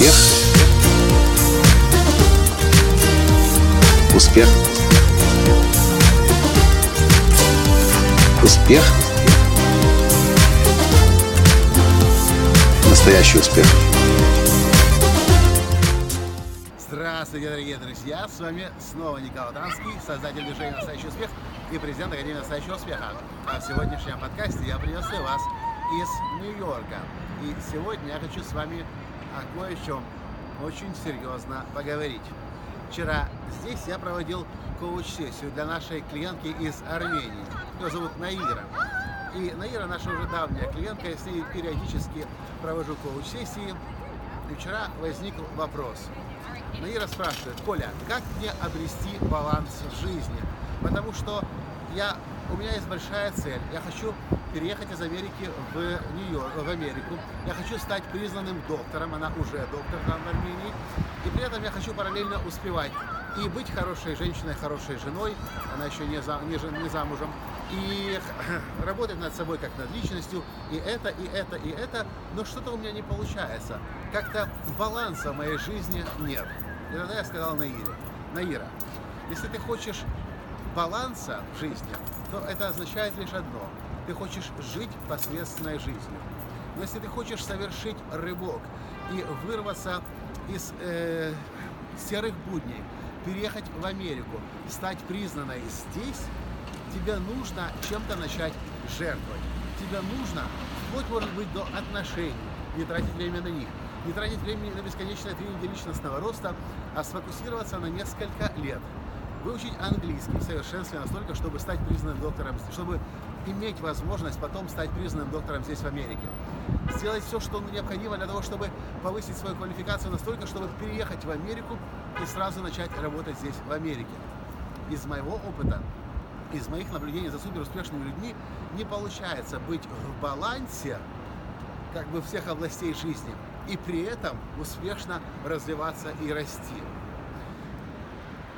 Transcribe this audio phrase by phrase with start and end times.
[0.00, 0.14] Успех.
[4.14, 4.48] Успех.
[8.42, 8.82] Успех.
[12.88, 13.66] Настоящий успех.
[16.78, 18.26] Здравствуйте, дорогие друзья!
[18.26, 21.28] С вами снова Николай Танский, создатель движения «Настоящий успех»
[21.70, 23.12] и президент Академии «Настоящего успеха».
[23.46, 25.42] А в сегодняшнем подкасте я приветствую вас
[25.92, 27.00] из Нью-Йорка.
[27.42, 28.86] И сегодня я хочу с вами
[29.36, 30.02] о кое о чем
[30.64, 32.22] очень серьезно поговорить.
[32.90, 33.28] Вчера
[33.60, 34.46] здесь я проводил
[34.80, 37.44] коуч-сессию для нашей клиентки из Армении.
[37.80, 38.64] Ее зовут Наира.
[39.34, 42.26] И Наира наша уже давняя клиентка, я с ней периодически
[42.62, 43.74] провожу коуч-сессии.
[44.50, 46.08] И вчера возник вопрос.
[46.80, 50.40] Наира спрашивает, Коля, как мне обрести баланс в жизни?
[50.82, 51.44] Потому что
[51.94, 52.16] я,
[52.52, 53.60] у меня есть большая цель.
[53.72, 54.14] Я хочу
[54.52, 57.14] переехать из Америки в Нью-Йорк, в Америку.
[57.46, 60.72] Я хочу стать признанным доктором, она уже доктор там в Армении.
[61.24, 62.92] И при этом я хочу параллельно успевать
[63.38, 65.34] и быть хорошей женщиной, хорошей женой,
[65.74, 67.30] она еще не, за, не, не замужем,
[67.70, 68.18] и
[68.84, 70.42] работать над собой как над личностью,
[70.72, 73.78] и это, и это, и это, но что-то у меня не получается.
[74.12, 74.48] Как-то
[74.78, 76.46] баланса в моей жизни нет.
[76.92, 77.94] И тогда я сказал Наире,
[78.34, 78.66] Наира,
[79.30, 80.02] если ты хочешь
[80.74, 81.94] баланса в жизни,
[82.30, 83.68] то это означает лишь одно–
[84.10, 86.20] ты хочешь жить посредственной жизнью.
[86.74, 88.60] Но если ты хочешь совершить рывок
[89.12, 90.02] и вырваться
[90.48, 91.32] из э,
[91.96, 92.82] серых будней,
[93.24, 96.22] переехать в Америку, стать признанной здесь,
[96.92, 98.52] тебе нужно чем-то начать
[98.98, 99.42] жертвовать.
[99.78, 100.42] Тебе нужно,
[100.88, 102.34] вплоть может быть до отношений,
[102.76, 103.68] не тратить время на них,
[104.06, 106.54] не тратить времени на бесконечное тренинги личностного роста,
[106.96, 108.80] а сфокусироваться на несколько лет.
[109.42, 113.00] Выучить английский в совершенстве настолько, чтобы стать признанным доктором, чтобы
[113.46, 116.28] иметь возможность потом стать признанным доктором здесь в Америке.
[116.94, 118.68] Сделать все, что необходимо для того, чтобы
[119.02, 121.78] повысить свою квалификацию настолько, чтобы переехать в Америку
[122.22, 124.10] и сразу начать работать здесь в Америке.
[124.90, 125.80] Из моего опыта,
[126.52, 128.34] из моих наблюдений за суперуспешными людьми
[128.76, 130.98] не получается быть в балансе
[131.94, 133.34] как бы всех областей жизни
[133.68, 136.82] и при этом успешно развиваться и расти.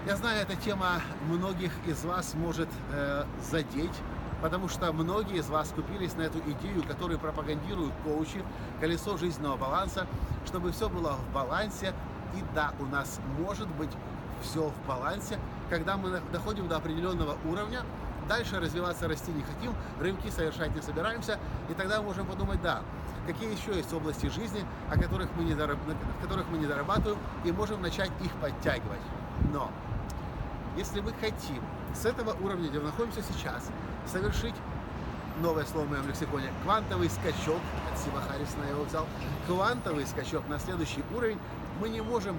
[0.05, 3.95] Я знаю, эта тема многих из вас может э, задеть,
[4.43, 8.43] потому что многие из вас купились на эту идею, которую пропагандируют коучи,
[8.81, 10.09] колесо жизненного баланса,
[10.45, 11.95] чтобы все было в балансе.
[12.35, 13.93] И да, у нас может быть
[14.43, 15.39] все в балансе,
[15.71, 17.83] когда мы доходим до определенного уровня,
[18.29, 21.39] дальше развиваться, расти не хотим, рывки совершать не собираемся,
[21.71, 22.83] и тогда мы можем подумать, да,
[23.29, 25.79] какие еще есть области жизни, о которых мы не, дораб...
[26.21, 29.01] которых мы не дорабатываем, и можем начать их подтягивать.
[29.53, 29.71] Но
[30.77, 31.63] если мы хотим
[31.95, 33.71] с этого уровня, где мы находимся сейчас,
[34.07, 34.55] совершить
[35.41, 37.61] новое слово в моем лексиконе, квантовый скачок,
[37.91, 39.07] от Сима Харрисона я его взял,
[39.47, 41.39] квантовый скачок на следующий уровень,
[41.81, 42.37] мы не можем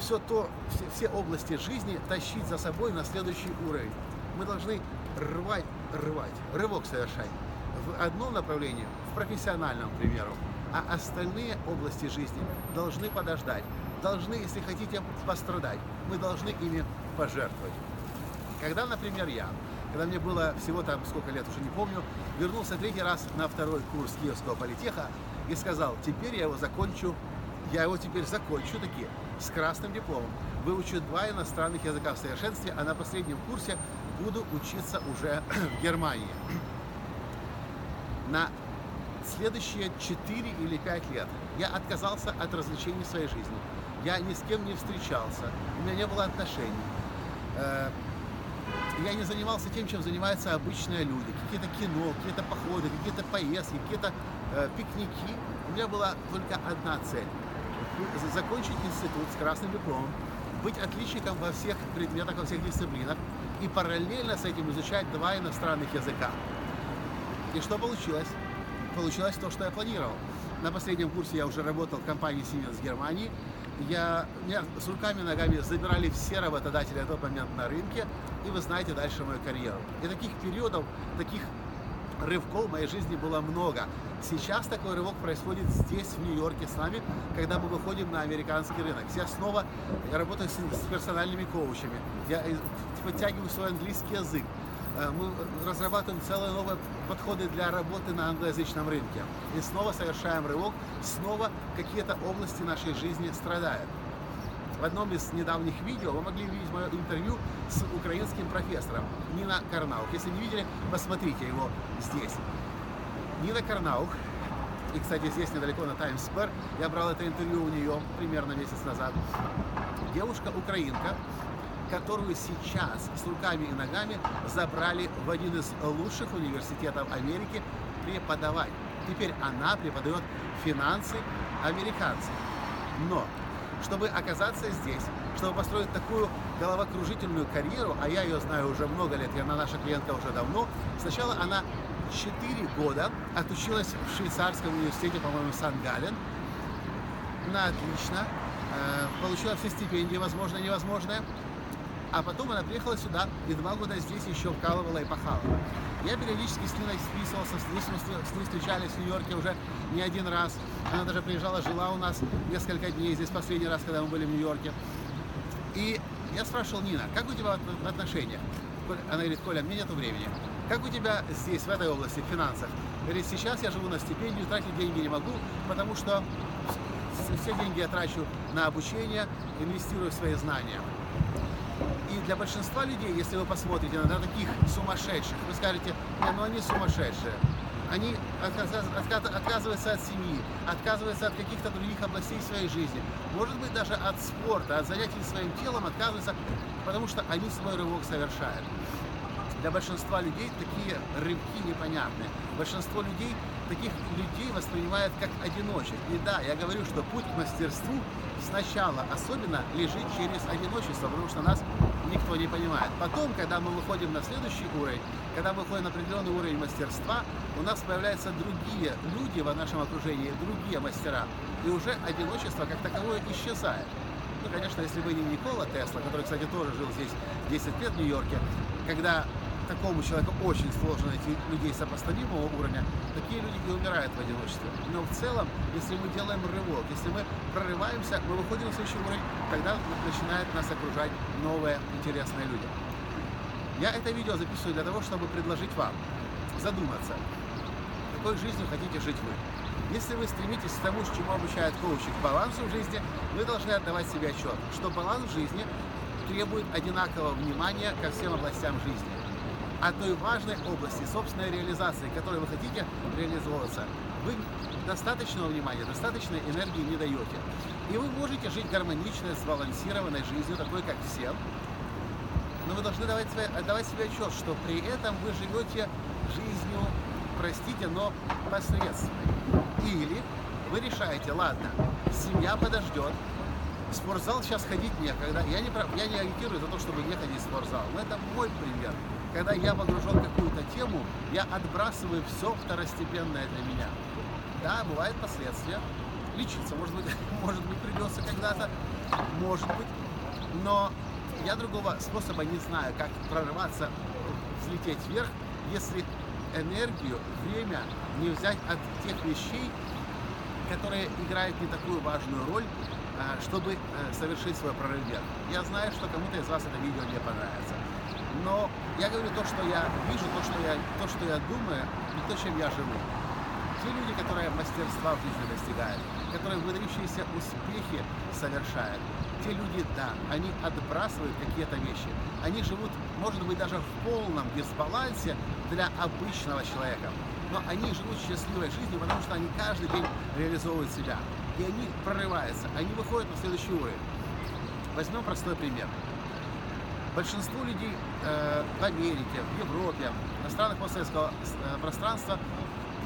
[0.00, 3.92] все то, все, все области жизни тащить за собой на следующий уровень.
[4.38, 4.80] Мы должны
[5.18, 7.28] рвать, рвать, рывок совершать
[7.86, 10.32] в одном направлении, в профессиональном, к примеру,
[10.72, 12.42] а остальные области жизни
[12.74, 13.62] должны подождать,
[14.02, 15.78] должны, если хотите, пострадать.
[16.10, 16.84] Мы должны ими
[17.16, 17.72] пожертвовать.
[18.60, 19.48] Когда, например, я,
[19.92, 22.02] когда мне было всего там сколько лет, уже не помню,
[22.38, 25.08] вернулся третий раз на второй курс Киевского политеха
[25.48, 27.14] и сказал, теперь я его закончу,
[27.72, 29.06] я его теперь закончу таки
[29.38, 30.30] с красным дипломом,
[30.64, 33.76] выучу два иностранных языка в совершенстве, а на последнем курсе
[34.20, 35.42] буду учиться уже
[35.78, 36.28] в Германии.
[38.30, 38.48] На
[39.36, 41.28] следующие 4 или 5 лет
[41.58, 43.56] я отказался от развлечений в своей жизни.
[44.04, 46.84] Я ни с кем не встречался, у меня не было отношений.
[47.56, 47.88] Э,
[49.04, 51.32] я не занимался тем, чем занимаются обычные люди.
[51.44, 54.12] Какие-то кино, какие-то походы, какие-то поездки, какие-то
[54.54, 55.34] э, пикники.
[55.68, 57.26] У меня была только одна цель.
[58.32, 60.10] Закончить институт с красным дипломом,
[60.62, 63.16] быть отличником во всех предметах, во всех дисциплинах
[63.60, 66.30] и параллельно с этим изучать два иностранных языка.
[67.54, 68.26] И что получилось?
[68.94, 70.12] Получилось то, что я планировал.
[70.62, 73.30] На последнем курсе я уже работал в компании Siemens Германии,
[73.88, 78.06] я, меня с руками и ногами забирали все работодатели на тот момент на рынке,
[78.46, 79.78] и вы знаете дальше мою карьеру.
[80.02, 80.84] И таких периодов,
[81.18, 81.40] таких
[82.22, 83.84] рывков в моей жизни было много.
[84.22, 87.02] Сейчас такой рывок происходит здесь, в Нью-Йорке с нами,
[87.36, 89.04] когда мы выходим на американский рынок.
[89.16, 89.66] Я снова
[90.12, 91.98] работаю с, с персональными коучами,
[92.28, 92.54] я э,
[93.02, 94.44] подтягиваю свой английский язык,
[94.96, 95.30] мы
[95.66, 96.76] разрабатываем целые новые
[97.08, 99.22] подходы для работы на англоязычном рынке.
[99.56, 103.88] И снова совершаем рывок, снова какие-то области нашей жизни страдают.
[104.80, 107.38] В одном из недавних видео вы могли видеть мое интервью
[107.68, 109.04] с украинским профессором
[109.34, 110.06] Нина Карнаук.
[110.12, 111.70] Если не видели, посмотрите его
[112.00, 112.34] здесь.
[113.42, 114.08] Нина Карнаук
[114.94, 116.50] И, кстати, здесь недалеко на Таймс-сквер
[116.80, 119.12] я брал это интервью у нее примерно месяц назад.
[120.14, 121.16] Девушка-украинка,
[121.90, 127.62] которую сейчас с руками и ногами забрали в один из лучших университетов Америки
[128.04, 128.70] преподавать.
[129.08, 130.22] Теперь она преподает
[130.64, 131.16] финансы
[131.62, 132.32] американцам.
[133.08, 133.24] Но
[133.82, 135.02] чтобы оказаться здесь,
[135.36, 136.28] чтобы построить такую
[136.58, 140.66] головокружительную карьеру, а я ее знаю уже много лет, и она наша клиентка уже давно,
[140.98, 141.62] сначала она
[142.12, 146.14] 4 года отучилась в швейцарском университете, по-моему, Сан-Гален,
[147.52, 148.26] на отлично,
[148.74, 151.22] э, получила все стипендии, возможно, невозможное,
[152.14, 155.40] а потом она приехала сюда и два года здесь еще вкалывала и пахала.
[156.04, 159.56] Я периодически с Ниной списывался, с ней, с ней встречались в Нью-Йорке уже
[159.94, 160.56] не один раз.
[160.92, 162.20] Она даже приезжала, жила у нас
[162.52, 164.72] несколько дней здесь, последний раз, когда мы были в Нью-Йорке.
[165.74, 166.00] И
[166.36, 168.38] я спрашивал Нина, как у тебя отношения?
[169.08, 170.28] Она говорит, Коля, мне нет времени.
[170.68, 172.68] Как у тебя здесь, в этой области, в финансах?
[173.04, 175.32] Говорит, сейчас я живу на стипендию, тратить деньги не могу,
[175.68, 176.22] потому что
[177.42, 179.26] все деньги я трачу на обучение,
[179.58, 180.80] инвестирую в свои знания.
[182.14, 186.60] И для большинства людей, если вы посмотрите на таких сумасшедших, вы скажете, не, ну они
[186.60, 187.34] сумасшедшие.
[187.90, 193.02] Они отказываются от семьи, отказываются от каких-то других областей своей жизни.
[193.34, 196.36] Может быть, даже от спорта, от занятий своим телом отказываются,
[196.84, 198.62] потому что они свой рывок совершают.
[199.60, 202.26] Для большинства людей такие рывки непонятны.
[202.56, 203.34] Большинство людей
[203.68, 205.96] таких людей воспринимают как одиночек.
[206.12, 207.98] И да, я говорю, что путь к мастерству
[208.48, 211.62] сначала особенно лежит через одиночество, потому что нас
[212.12, 212.90] никто не понимает.
[213.00, 215.00] Потом, когда мы выходим на следующий уровень,
[215.34, 217.22] когда мы выходим на определенный уровень мастерства,
[217.58, 221.24] у нас появляются другие люди в нашем окружении, другие мастера,
[221.64, 223.86] и уже одиночество как таковое исчезает.
[224.42, 227.10] Ну, конечно, если бы не Никола Тесла, который, кстати, тоже жил здесь
[227.50, 228.38] 10 лет в Нью-Йорке,
[228.86, 229.24] когда
[229.64, 232.84] такому человеку очень сложно найти людей сопоставимого уровня,
[233.14, 234.68] такие люди и умирают в одиночестве.
[234.92, 239.20] Но в целом, если мы делаем рывок, если мы прорываемся, мы выходим на следующий уровень,
[239.50, 239.76] тогда
[240.06, 241.10] начинают нас окружать
[241.42, 242.68] новые интересные люди.
[243.80, 245.92] Я это видео записываю для того, чтобы предложить вам
[246.60, 247.14] задуматься,
[248.16, 249.32] какой жизнью хотите жить вы.
[249.94, 253.00] Если вы стремитесь к тому, чему обучают коучи, к балансу в жизни,
[253.36, 255.66] вы должны отдавать себе отчет, что баланс в жизни
[256.28, 259.23] требует одинакового внимания ко всем областям жизни
[259.80, 262.84] о той важной области собственной реализации, которой вы хотите
[263.16, 263.84] реализовываться,
[264.24, 264.34] вы
[264.86, 267.36] достаточного внимания, достаточной энергии не даете.
[267.92, 271.32] И вы можете жить гармоничной, сбалансированной жизнью, такой, как все,
[272.66, 273.26] но вы должны давать,
[273.56, 275.88] отдавать себе отчет, что при этом вы живете
[276.34, 276.80] жизнью,
[277.38, 278.12] простите, но
[278.50, 279.12] посредственной.
[279.84, 280.22] Или
[280.70, 281.70] вы решаете, ладно,
[282.10, 283.12] семья подождет,
[283.90, 285.44] в спортзал сейчас ходить некогда.
[285.50, 288.48] Я не, я не агитирую за то, чтобы не ходить в спортзал, но это мой
[288.48, 288.92] пример
[289.34, 291.00] когда я погружен в какую-то тему,
[291.32, 293.88] я отбрасываю все второстепенное для меня.
[294.62, 295.80] Да, бывают последствия.
[296.36, 297.04] Лечиться, может быть,
[297.42, 298.70] может быть, придется когда-то,
[299.40, 299.86] может быть.
[300.62, 300.90] Но
[301.44, 303.90] я другого способа не знаю, как прорываться,
[304.62, 305.28] взлететь вверх,
[305.72, 306.04] если
[306.56, 307.80] энергию, время
[308.20, 309.68] не взять от тех вещей,
[310.70, 312.64] которые играют не такую важную роль,
[313.18, 313.76] а, чтобы э,
[314.12, 315.22] совершить свой прорыв вверх.
[315.50, 317.74] Я знаю, что кому-то из вас это видео не понравится.
[318.42, 322.20] Но я говорю то, что я вижу, то, что я, то, что я думаю, и
[322.30, 322.98] то, чем я живу.
[323.82, 326.00] Те люди, которые мастерства в жизни достигают,
[326.32, 329.00] которые выдающиеся успехи совершают,
[329.44, 332.08] те люди, да, они отбрасывают какие-то вещи.
[332.42, 335.36] Они живут, может быть, даже в полном дисбалансе
[335.70, 337.12] для обычного человека.
[337.52, 340.06] Но они живут счастливой жизнью, потому что они каждый день
[340.38, 341.18] реализовывают себя.
[341.58, 344.00] И они прорываются, они выходят на следующий уровень.
[344.96, 345.86] Возьмем простой пример.
[347.14, 347.94] Большинство людей
[348.24, 350.10] э, в Америке, в Европе,
[350.42, 352.40] на странах постсоветского э, пространства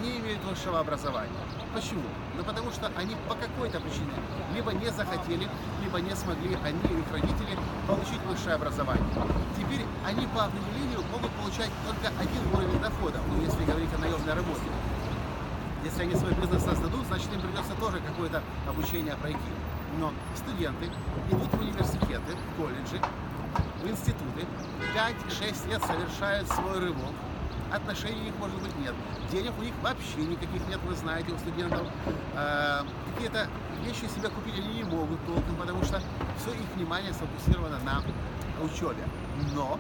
[0.01, 1.45] не имеют высшего образования.
[1.75, 2.09] Почему?
[2.35, 4.13] Ну потому что они по какой-то причине
[4.55, 5.47] либо не захотели,
[5.83, 9.05] либо не смогли, они или их родители, получить высшее образование.
[9.59, 14.33] Теперь они по определению могут получать только один уровень дохода, ну, если говорить о наемной
[14.33, 14.69] работе.
[15.85, 19.53] Если они свой бизнес создадут, значит им придется тоже какое-то обучение пройти.
[19.97, 20.87] Но студенты
[21.31, 23.01] идут в университеты, в колледжи,
[23.83, 24.47] в институты,
[24.95, 27.15] 5-6 лет совершают свой рывок,
[27.73, 28.95] отношений у них, может быть, нет.
[29.31, 31.87] Денег у них вообще никаких нет, вы знаете, у студентов.
[32.35, 33.49] Э, какие-то
[33.85, 36.01] вещи себе купить они не могут толком, потому что
[36.39, 38.03] все их внимание сфокусировано на
[38.63, 39.05] учебе.
[39.55, 39.79] Но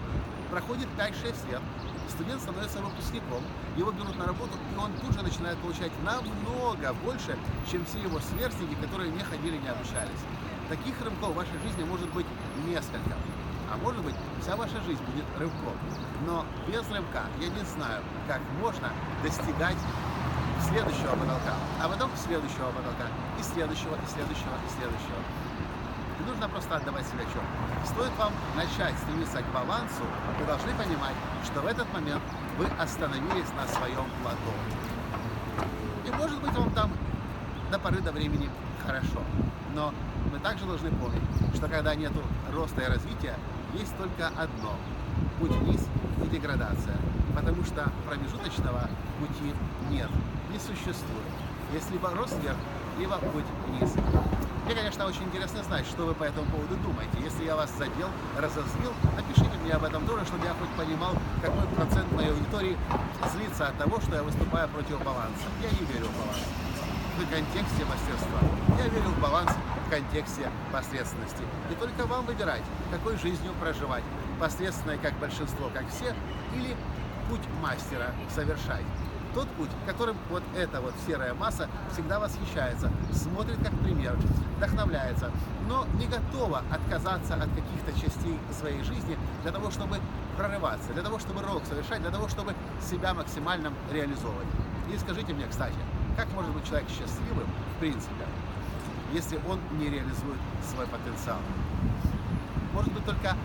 [0.50, 1.62] проходит 5-6 лет,
[2.10, 3.42] студент становится выпускником,
[3.76, 7.36] его берут на работу, и он тут же начинает получать намного больше,
[7.70, 10.22] чем все его сверстники, которые не ходили, не обучались.
[10.68, 12.26] Таких рывков в вашей жизни может быть
[12.66, 13.16] несколько.
[13.70, 15.76] А может быть, вся ваша жизнь будет рывком.
[16.26, 18.90] Но без рывка я не знаю, как можно
[19.22, 19.76] достигать
[20.68, 25.20] следующего потолка, а потом следующего потолка, и следующего, и следующего, и следующего.
[26.20, 27.42] И нужно просто отдавать себе отчет.
[27.86, 30.02] Стоит вам начать стремиться к балансу,
[30.38, 32.22] вы должны понимать, что в этот момент
[32.58, 34.52] вы остановились на своем плато.
[36.06, 36.90] И может быть вам там
[37.70, 38.50] до поры до времени
[38.84, 39.22] хорошо.
[39.74, 39.92] Но
[40.32, 41.22] мы также должны помнить,
[41.54, 42.12] что когда нет
[42.52, 43.36] роста и развития,
[43.74, 44.74] есть только одно–
[45.38, 45.86] путь вниз
[46.24, 46.96] и деградация.
[47.34, 48.88] Потому что промежуточного
[49.20, 49.54] пути
[49.90, 50.08] нет,
[50.50, 51.32] не существует.
[51.72, 52.56] Есть либо рост вверх,
[52.98, 53.92] либо путь вниз.
[54.68, 57.16] Мне, конечно, очень интересно знать, что вы по этому поводу думаете.
[57.24, 61.66] Если я вас задел, разозлил, напишите мне об этом тоже, чтобы я хоть понимал, какой
[61.68, 62.76] процент моей аудитории
[63.32, 65.48] злится от того, что я выступаю против баланса.
[65.62, 66.44] Я не верю в баланс
[67.16, 68.40] в контексте мастерства.
[68.76, 69.50] Я верю в баланс
[69.86, 71.44] в контексте посредственности.
[71.72, 74.04] И только вам выбирать, какой жизнью проживать.
[74.38, 76.14] Посредственной, как большинство, как все,
[76.54, 76.76] или
[77.30, 78.84] путь мастера совершать.
[79.38, 84.16] Тот путь, которым вот эта вот серая масса всегда восхищается, смотрит как пример,
[84.56, 85.30] вдохновляется,
[85.68, 89.98] но не готова отказаться от каких-то частей своей жизни для того, чтобы
[90.36, 92.52] прорываться, для того, чтобы рок совершать, для того, чтобы
[92.82, 94.48] себя максимально реализовывать.
[94.92, 95.78] И скажите мне, кстати,
[96.16, 98.26] как может быть человек счастливым, в принципе,
[99.12, 101.38] если он не реализует свой потенциал?
[102.74, 103.36] Может быть только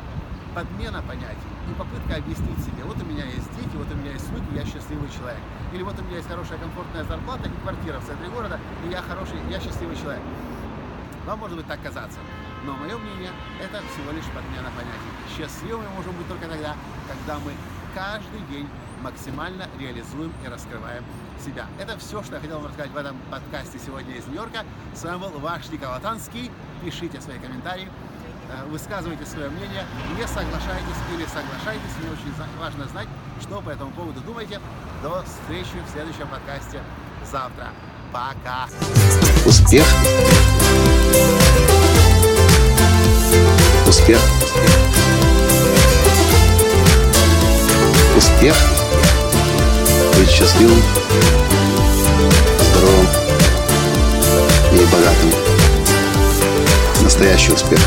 [0.54, 4.28] подмена понятий и попытка объяснить себе, вот у меня есть дети, вот у меня есть
[4.30, 5.42] внуки, я счастливый человек.
[5.74, 9.02] Или вот у меня есть хорошая комфортная зарплата и квартира в центре города, и я
[9.02, 10.24] хороший, я счастливый человек.
[11.26, 12.20] Вам может быть так казаться.
[12.66, 13.32] Но мое мнение,
[13.62, 15.12] это всего лишь подмена понятий.
[15.36, 16.76] Счастливыми мы можем быть только тогда,
[17.08, 17.54] когда мы
[17.94, 18.68] каждый день
[19.02, 21.04] максимально реализуем и раскрываем
[21.44, 21.66] себя.
[21.78, 24.64] Это все, что я хотел вам рассказать в этом подкасте сегодня из Нью-Йорка.
[24.94, 26.50] С вами был ваш Николай Танский.
[26.84, 27.90] Пишите свои комментарии,
[28.70, 29.86] высказывайте свое мнение.
[30.18, 31.92] Не соглашайтесь или соглашайтесь.
[32.00, 33.08] Мне очень важно знать,
[33.42, 34.60] что по этому поводу думаете.
[35.02, 36.80] До встречи в следующем подкасте
[37.30, 37.70] завтра.
[38.12, 38.68] Пока!
[39.46, 39.86] Успех!
[43.88, 44.20] Успех!
[48.16, 48.56] Успех!
[50.16, 50.82] Быть счастливым!
[52.74, 53.08] здоровым
[54.74, 55.32] и богатым.
[57.04, 57.80] Настоящий успех.